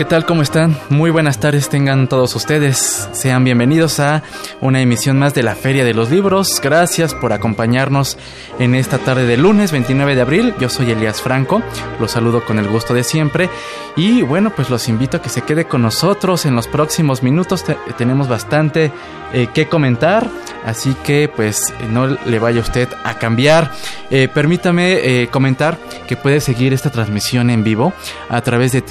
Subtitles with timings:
[0.00, 0.24] ¿qué tal?
[0.24, 0.78] ¿Cómo están?
[0.88, 3.10] Muy buenas tardes tengan todos ustedes.
[3.12, 4.22] Sean bienvenidos a
[4.62, 6.58] una emisión más de la Feria de los Libros.
[6.62, 8.16] Gracias por acompañarnos
[8.58, 10.54] en esta tarde de lunes 29 de abril.
[10.58, 11.60] Yo soy Elías Franco,
[11.98, 13.50] los saludo con el gusto de siempre
[13.94, 17.62] y bueno, pues los invito a que se quede con nosotros en los próximos minutos.
[17.98, 18.90] tenemos bastante
[19.32, 20.28] eh, que comentar,
[20.64, 23.70] así que pues no le vaya usted a cambiar.
[24.10, 25.78] Eh, permítame eh, comentar
[26.08, 27.92] que puede seguir esta transmisión en vivo
[28.28, 28.82] a través de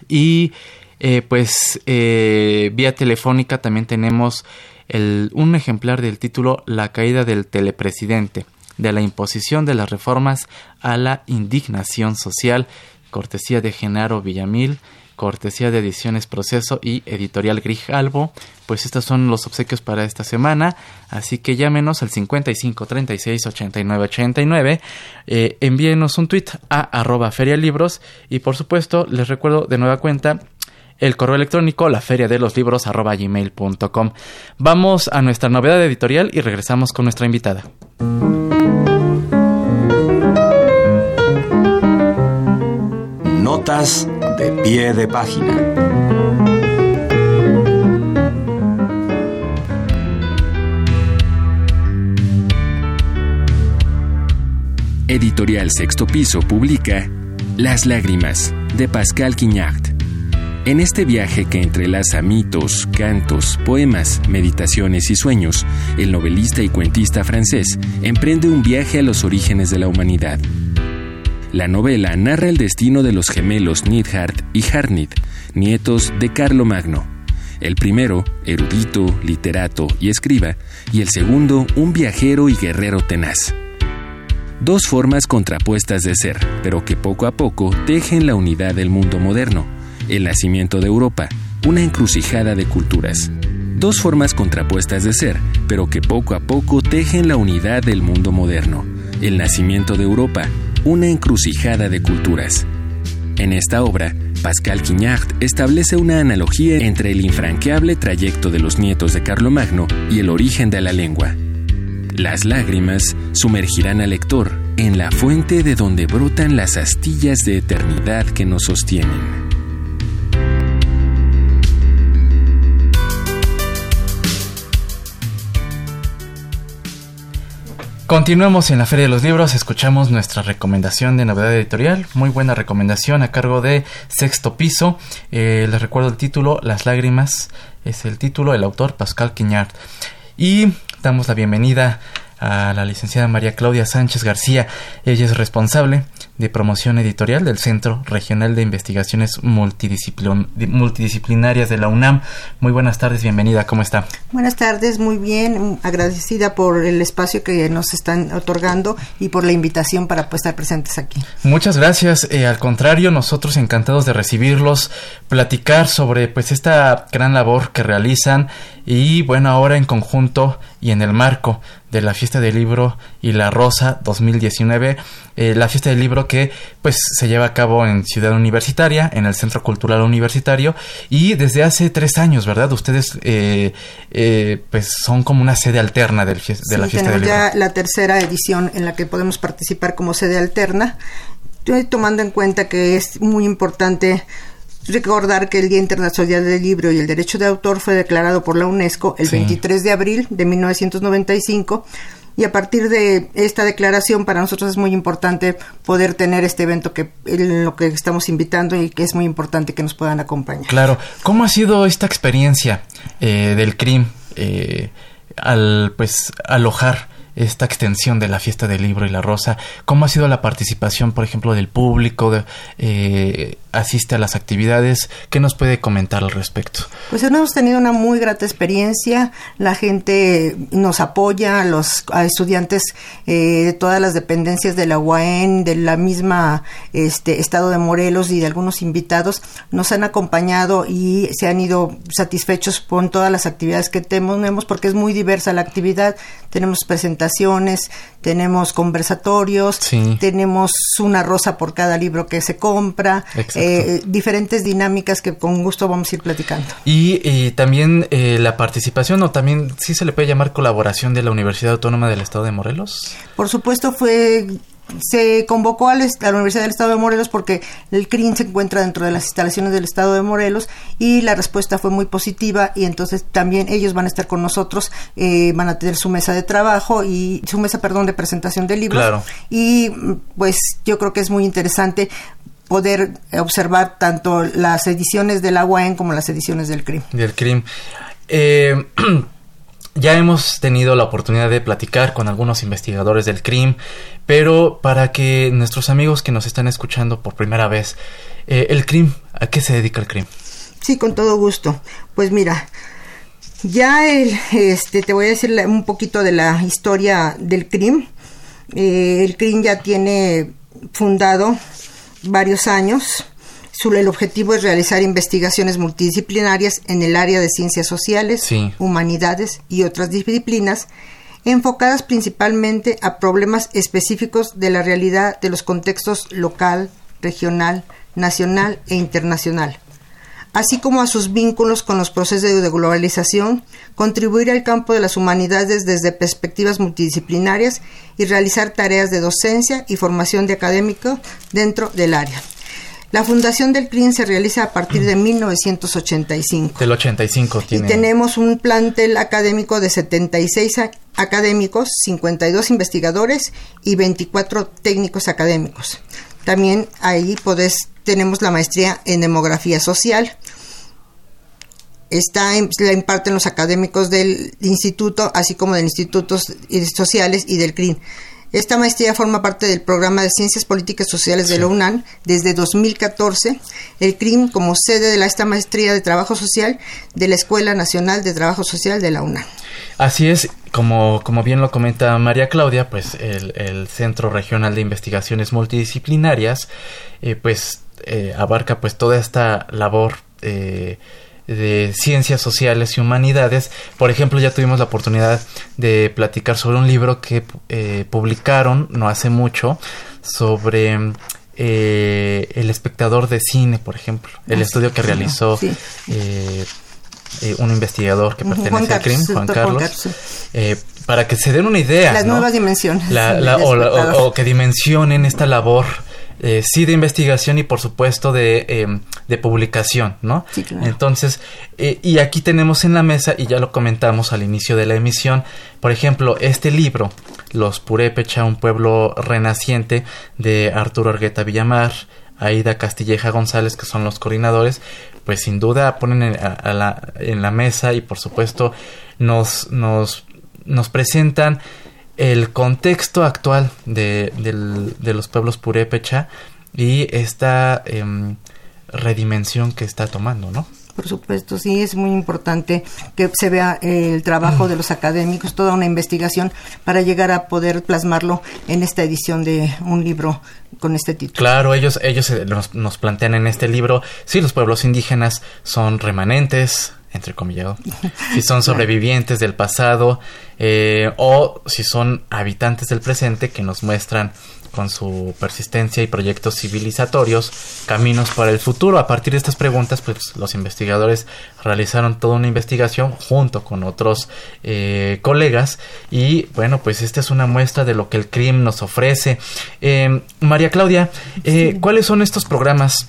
[0.09, 0.53] Y
[1.01, 4.45] eh, pues eh, vía telefónica también tenemos
[4.93, 8.47] un ejemplar del título La caída del telepresidente,
[8.77, 10.49] de la imposición de las reformas
[10.81, 12.67] a la indignación social,
[13.11, 14.79] cortesía de Genaro Villamil,
[15.19, 18.33] cortesía de Ediciones Proceso y Editorial Grijalvo.
[18.67, 20.77] Pues estos son los obsequios para esta semana,
[21.11, 24.81] así que llámenos al 55 36 89 89,
[25.27, 30.41] envíenos un tweet a arroba ferialibros y por supuesto les recuerdo de nueva cuenta
[30.99, 34.13] el correo electrónico la feria de los libros arroba gmail.com.
[34.59, 37.65] Vamos a nuestra novedad editorial y regresamos con nuestra invitada.
[43.43, 44.09] Notas
[44.39, 45.89] de pie de página.
[55.11, 57.09] Editorial Sexto Piso publica
[57.57, 59.78] Las Lágrimas de Pascal Quignard
[60.69, 65.65] en este viaje que entrelaza mitos, cantos, poemas, meditaciones y sueños,
[65.97, 70.39] el novelista y cuentista francés emprende un viaje a los orígenes de la humanidad.
[71.53, 75.15] La novela narra el destino de los gemelos Nidhart y Harnit,
[75.55, 77.07] nietos de Carlo Magno.
[77.61, 80.59] El primero, erudito, literato y escriba,
[80.93, 83.55] y el segundo, un viajero y guerrero tenaz.
[84.61, 89.19] Dos formas contrapuestas de ser, pero que poco a poco tejen la unidad del mundo
[89.19, 89.78] moderno
[90.09, 91.29] el nacimiento de Europa,
[91.67, 93.31] una encrucijada de culturas.
[93.77, 95.37] Dos formas contrapuestas de ser,
[95.69, 98.85] pero que poco a poco tejen la unidad del mundo moderno.
[99.21, 100.49] El nacimiento de Europa,
[100.85, 102.67] una encrucijada de culturas.
[103.37, 109.13] En esta obra, Pascal Quignard establece una analogía entre el infranqueable trayecto de los nietos
[109.13, 111.35] de Carlomagno y el origen de la lengua.
[112.17, 118.27] Las lágrimas sumergirán al lector en la fuente de donde brotan las astillas de eternidad
[118.27, 119.48] que nos sostienen.
[128.09, 132.55] Continuamos en la Feria de los Libros, escuchamos nuestra recomendación de novedad editorial, muy buena
[132.55, 134.99] recomendación a cargo de Sexto Piso.
[135.31, 137.51] Eh, les recuerdo el título, Las Lágrimas,
[137.85, 139.69] es el título, el autor Pascal Quiñard.
[140.39, 140.73] Y
[141.03, 142.01] damos la bienvenida
[142.41, 144.69] a la licenciada María Claudia Sánchez García.
[145.05, 146.05] Ella es responsable
[146.39, 152.21] de promoción editorial del Centro Regional de Investigaciones Multidisciplinarias de la UNAM.
[152.61, 154.07] Muy buenas tardes, bienvenida, ¿cómo está?
[154.31, 159.51] Buenas tardes, muy bien, agradecida por el espacio que nos están otorgando y por la
[159.51, 161.21] invitación para pues, estar presentes aquí.
[161.43, 164.93] Muchas gracias, eh, al contrario, nosotros encantados de recibirlos,
[165.27, 168.47] platicar sobre pues esta gran labor que realizan
[168.87, 173.33] y bueno, ahora en conjunto y en el marco de la fiesta del libro y
[173.33, 174.97] la rosa 2019
[175.41, 179.27] eh, la fiesta del libro que pues se lleva a cabo en Ciudad Universitaria en
[179.27, 180.77] el Centro Cultural Universitario
[181.09, 183.73] y desde hace tres años verdad ustedes eh,
[184.13, 187.73] eh, pues son como una sede alterna del de la fiesta del libro ya la
[187.73, 190.99] tercera edición en la que podemos participar como sede alterna.
[191.91, 194.25] Tomando en cuenta que es muy importante
[194.87, 198.57] recordar que el Día Internacional del Libro y el Derecho de Autor fue declarado por
[198.57, 201.85] la UNESCO el 23 de abril de 1995
[202.39, 206.95] y a partir de esta declaración para nosotros es muy importante poder tener este evento
[206.95, 210.67] que en lo que estamos invitando y que es muy importante que nos puedan acompañar.
[210.67, 212.83] Claro, ¿cómo ha sido esta experiencia
[213.21, 214.91] eh, del CRIM eh,
[215.37, 219.57] al pues alojar esta extensión de la fiesta del libro y la rosa?
[219.85, 222.45] ¿Cómo ha sido la participación, por ejemplo, del público?
[222.79, 225.11] Eh, ¿Asiste a las actividades?
[225.29, 226.81] ¿Qué nos puede comentar al respecto?
[227.11, 229.33] Pues hemos tenido una muy grata experiencia.
[229.59, 232.83] La gente nos apoya, los estudiantes
[233.27, 238.31] eh, de todas las dependencias de la UAN, de la misma este, Estado de Morelos
[238.31, 243.47] y de algunos invitados nos han acompañado y se han ido satisfechos con todas las
[243.47, 246.17] actividades que tenemos porque es muy diversa la actividad.
[246.51, 249.79] Tenemos presentaciones tenemos conversatorios,
[250.19, 253.25] tenemos una rosa por cada libro que se compra,
[253.61, 256.67] eh, diferentes dinámicas que con gusto vamos a ir platicando.
[256.85, 261.31] Y también eh, la participación, o también sí se le puede llamar colaboración de la
[261.31, 263.17] Universidad Autónoma del Estado de Morelos.
[263.37, 264.47] Por supuesto, fue
[265.01, 267.61] se convocó a la Universidad del Estado de Morelos porque
[267.91, 271.79] el CRIM se encuentra dentro de las instalaciones del Estado de Morelos y la respuesta
[271.79, 275.79] fue muy positiva y entonces también ellos van a estar con nosotros, eh, van a
[275.79, 279.25] tener su mesa de trabajo y su mesa, perdón, de presentación de libros.
[279.51, 279.91] Y
[280.37, 282.09] pues yo creo que es muy interesante
[282.69, 287.03] poder observar tanto las ediciones de la UAN como las ediciones del CRIM.
[287.13, 287.63] Del CRIM.
[288.29, 288.87] Eh,
[290.01, 293.75] Ya hemos tenido la oportunidad de platicar con algunos investigadores del CRIM,
[294.27, 297.97] pero para que nuestros amigos que nos están escuchando por primera vez,
[298.47, 300.25] eh, el CRIM, ¿a qué se dedica el CRIM?
[300.81, 301.81] Sí, con todo gusto.
[302.15, 302.69] Pues mira,
[303.65, 308.07] ya el, este, te voy a decir un poquito de la historia del CRIM.
[308.77, 310.53] Eh, el CRIM ya tiene
[310.93, 311.59] fundado
[312.23, 313.25] varios años.
[313.85, 318.49] El objetivo es realizar investigaciones multidisciplinarias en el área de ciencias sociales,
[318.79, 320.89] humanidades y otras disciplinas,
[321.45, 326.91] enfocadas principalmente a problemas específicos de la realidad de los contextos local,
[327.23, 327.85] regional,
[328.17, 329.79] nacional e internacional,
[330.59, 333.63] así como a sus vínculos con los procesos de globalización,
[333.95, 337.81] contribuir al campo de las humanidades desde perspectivas multidisciplinarias
[338.17, 341.21] y realizar tareas de docencia y formación de académico
[341.53, 342.43] dentro del área.
[343.13, 346.81] La fundación del CRIN se realiza a partir de 1985.
[346.81, 347.87] Del 85 tiene.
[347.87, 350.75] Y tenemos un plantel académico de 76
[351.15, 353.53] académicos, 52 investigadores
[353.85, 356.01] y 24 técnicos académicos.
[356.45, 360.35] También ahí podés, tenemos la maestría en demografía social.
[362.11, 366.43] Está, la imparten los académicos del instituto, así como de institutos
[366.95, 367.99] sociales y del CRIN.
[368.51, 373.61] Esta maestría forma parte del programa de Ciencias Políticas Sociales de la UNAM desde 2014,
[374.01, 376.79] el CRIM como sede de la, esta maestría de Trabajo Social
[377.15, 379.45] de la Escuela Nacional de Trabajo Social de la UNAM.
[379.99, 385.53] Así es, como, como bien lo comenta María Claudia, pues el, Centro Regional de Investigaciones
[385.53, 386.71] Multidisciplinarias,
[387.21, 390.99] eh, pues eh, abarca pues toda esta labor eh,
[391.49, 393.71] de ciencias sociales y humanidades.
[393.97, 395.41] Por ejemplo, ya tuvimos la oportunidad
[395.77, 399.79] de platicar sobre un libro que eh, publicaron no hace mucho
[400.21, 401.13] sobre
[401.57, 405.59] eh, el espectador de cine, por ejemplo, el ah, estudio que realizó
[406.09, 406.65] eh,
[407.59, 410.09] un investigador que pertenece a CRIM, Juan Carlos,
[411.07, 412.13] para que se den una idea.
[412.13, 413.05] Las nuevas dimensiones.
[413.63, 415.87] o, que dimensionen esta labor
[416.41, 420.47] eh, sí de investigación y por supuesto de, em, de publicación, ¿no?
[420.53, 420.87] Sí, claro.
[420.87, 421.41] Entonces,
[421.79, 424.95] eh, y aquí tenemos en la mesa, y ya lo comentamos al inicio de la
[424.95, 425.45] emisión,
[425.81, 427.11] por ejemplo, este libro,
[427.53, 430.05] Los Purépecha, un pueblo renaciente,
[430.37, 431.93] de Arturo Argueta Villamar,
[432.39, 434.81] Aida Castilleja González, que son los coordinadores,
[435.25, 438.73] pues sin duda ponen en, la, en la mesa y por supuesto
[439.19, 440.25] nos, nos,
[440.65, 441.61] nos presentan
[442.19, 444.33] el contexto actual de,
[445.01, 446.29] los pueblos purépecha
[446.75, 448.37] y esta em,
[448.89, 450.67] redimensión que está tomando, ¿no?
[450.99, 452.83] Por supuesto, sí, es muy importante
[453.15, 457.85] que se vea el trabajo de los académicos, toda una investigación para llegar a poder
[457.85, 460.43] plasmarlo en esta edición de un libro
[460.81, 461.39] con este título.
[461.39, 466.01] Claro, ellos, ellos eh, nos, nos plantean en este libro, sí, los pueblos indígenas son
[466.01, 467.79] remanentes, entre comillas,
[468.35, 470.19] si son sobrevivientes del pasado
[470.59, 474.33] eh, o si son habitantes del presente que nos muestran
[474.73, 477.51] con su persistencia y proyectos civilizatorios
[477.87, 478.99] caminos para el futuro.
[478.99, 481.27] A partir de estas preguntas, pues los investigadores
[481.65, 484.29] realizaron toda una investigación junto con otros
[484.63, 485.79] eh, colegas
[486.11, 489.39] y bueno, pues esta es una muestra de lo que el CRIM nos ofrece.
[489.81, 491.11] Eh, María Claudia,
[491.81, 493.07] ¿cuáles son estos programas?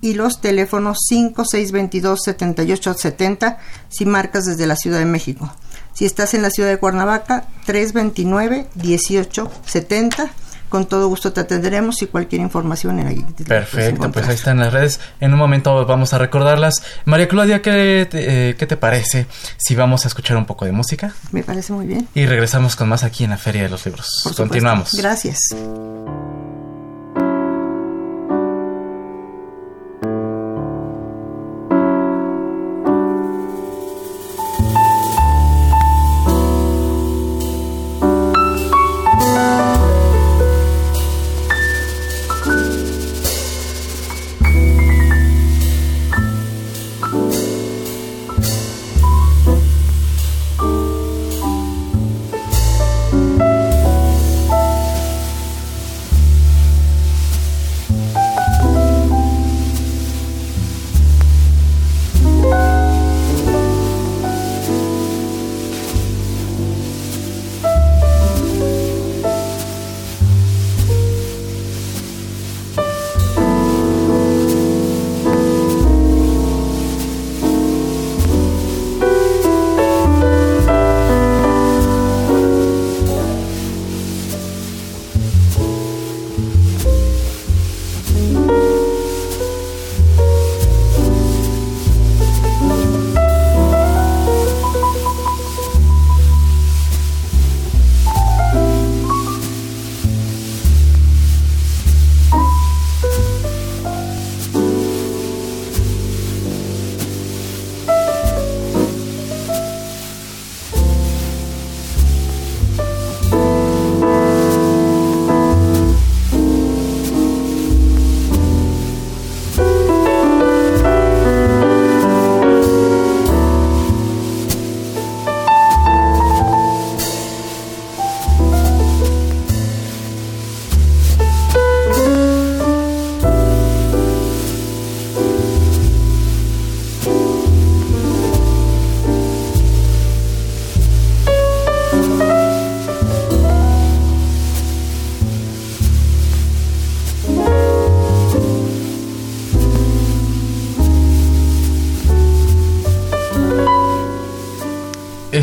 [0.00, 5.52] y los teléfonos 5622-7870 si marcas desde la Ciudad de México.
[5.92, 10.30] Si estás en la ciudad de Cuernavaca, 329-1870
[10.70, 13.26] con todo gusto te atenderemos y cualquier información en ahí.
[13.46, 15.00] Perfecto, pues ahí están las redes.
[15.20, 16.82] En un momento vamos a recordarlas.
[17.04, 19.26] María Claudia, ¿qué te, eh, ¿qué te parece
[19.58, 21.12] si vamos a escuchar un poco de música?
[21.32, 22.08] Me parece muy bien.
[22.14, 24.08] Y regresamos con más aquí en la Feria de los Libros.
[24.36, 24.94] Continuamos.
[24.94, 25.38] Gracias.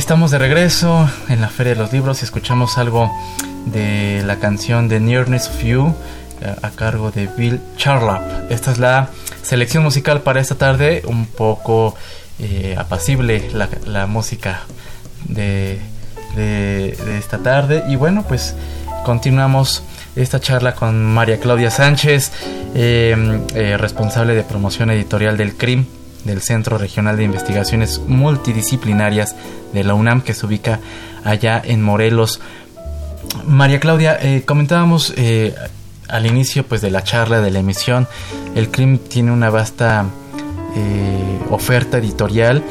[0.08, 3.12] Estamos de regreso en la Feria de los Libros y escuchamos algo
[3.66, 5.94] de la canción de Nearness Few
[6.40, 8.50] eh, a cargo de Bill Charlap.
[8.50, 9.10] Esta es la
[9.42, 11.94] selección musical para esta tarde, un poco
[12.40, 14.62] eh, apacible la, música
[15.26, 15.82] de,
[16.38, 17.84] de, esta tarde.
[17.90, 18.56] Y bueno, pues
[19.04, 19.84] continuamos
[20.16, 22.32] esta charla con María Claudia Sánchez,
[22.76, 25.86] eh, responsable de promoción editorial del CRIM,
[26.28, 29.36] del Centro Regional de Investigaciones Multidisciplinarias
[29.74, 30.80] de la UNAM, que se ubica
[31.24, 32.40] allá en Morelos.
[33.46, 35.56] María Claudia, eh, comentábamos eh,
[36.08, 38.08] al inicio pues, de la charla, de la emisión,
[38.54, 40.06] el CRIM tiene una vasta
[41.50, 42.62] oferta editorial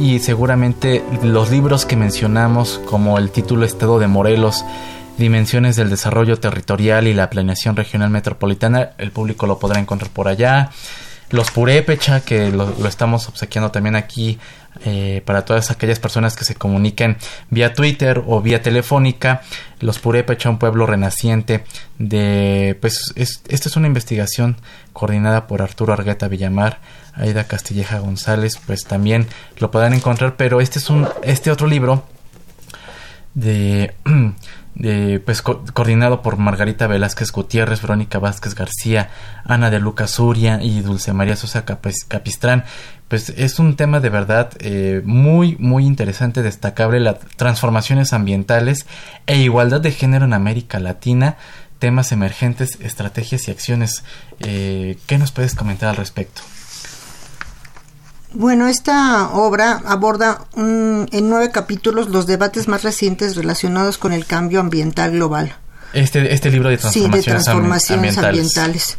[0.00, 4.64] y seguramente los libros que mencionamos, como el título Estado de Morelos,
[5.18, 10.28] dimensiones del desarrollo territorial y la planeación regional metropolitana, el público lo podrá encontrar por
[10.28, 10.70] allá.
[11.30, 14.38] Los Purépecha, que lo, estamos obsequiando también aquí
[14.84, 17.16] eh, para todas aquellas personas que se comuniquen
[17.50, 19.42] vía Twitter o vía telefónica.
[19.80, 21.64] Los Purépecha, un pueblo renaciente
[21.98, 22.78] de...
[22.80, 24.56] Pues esta es una investigación
[24.92, 26.80] coordinada por Arturo Argueta Villamar,
[27.14, 29.26] Aida Castilleja González, pues también
[29.58, 31.08] lo podrán encontrar, pero este es un...
[31.22, 32.04] Este otro libro
[33.34, 33.94] de...
[35.24, 39.10] pues coordinado por Margarita Velázquez Gutiérrez, Verónica Vázquez García,
[39.44, 42.64] Ana de Lucas Suria y Dulce María Sosa Capistrán.
[43.08, 48.86] Pues es un tema de verdad eh, muy, muy interesante, destacable, las transformaciones ambientales
[49.26, 51.38] e igualdad de género en América Latina,
[51.78, 54.04] temas emergentes, estrategias y acciones.
[54.40, 56.42] Eh, ¿Qué nos puedes comentar al respecto?
[58.32, 64.60] Bueno, esta obra aborda en nueve capítulos los debates más recientes relacionados con el cambio
[64.60, 65.56] ambiental global.
[65.94, 68.98] Este, este libro de transformaciones, sí, de transformaciones ambientales.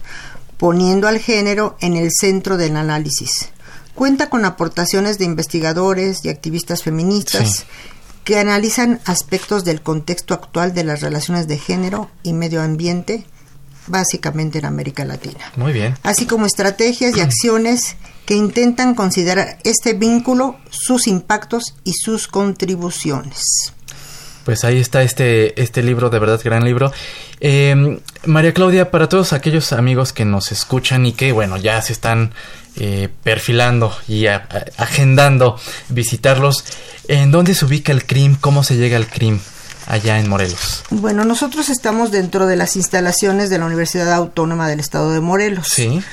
[0.57, 3.49] poniendo al género en el centro del análisis.
[3.93, 7.65] Cuenta con aportaciones de investigadores y activistas feministas
[8.23, 13.25] que analizan aspectos del contexto actual de las relaciones de género y medio ambiente,
[13.87, 15.51] básicamente en América Latina.
[15.55, 15.97] Muy bien.
[16.03, 17.95] Así como estrategias y acciones
[18.29, 23.73] que intentan considerar este vínculo, sus impactos y sus contribuciones.
[24.45, 26.93] Pues ahí está este, este libro, de verdad gran libro.
[27.39, 31.91] Eh, María Claudia, para todos aquellos amigos que nos escuchan y que, bueno, ya se
[31.91, 32.31] están
[32.75, 36.63] eh, perfilando y agendando visitarlos,
[37.07, 38.35] ¿en dónde se ubica el CRIM?
[38.35, 39.39] ¿Cómo se llega al CRIM?
[39.87, 40.83] allá en Morelos?
[40.91, 45.65] Bueno, nosotros estamos dentro de las instalaciones de la Universidad Autónoma del Estado de Morelos.
[45.67, 46.03] Sí.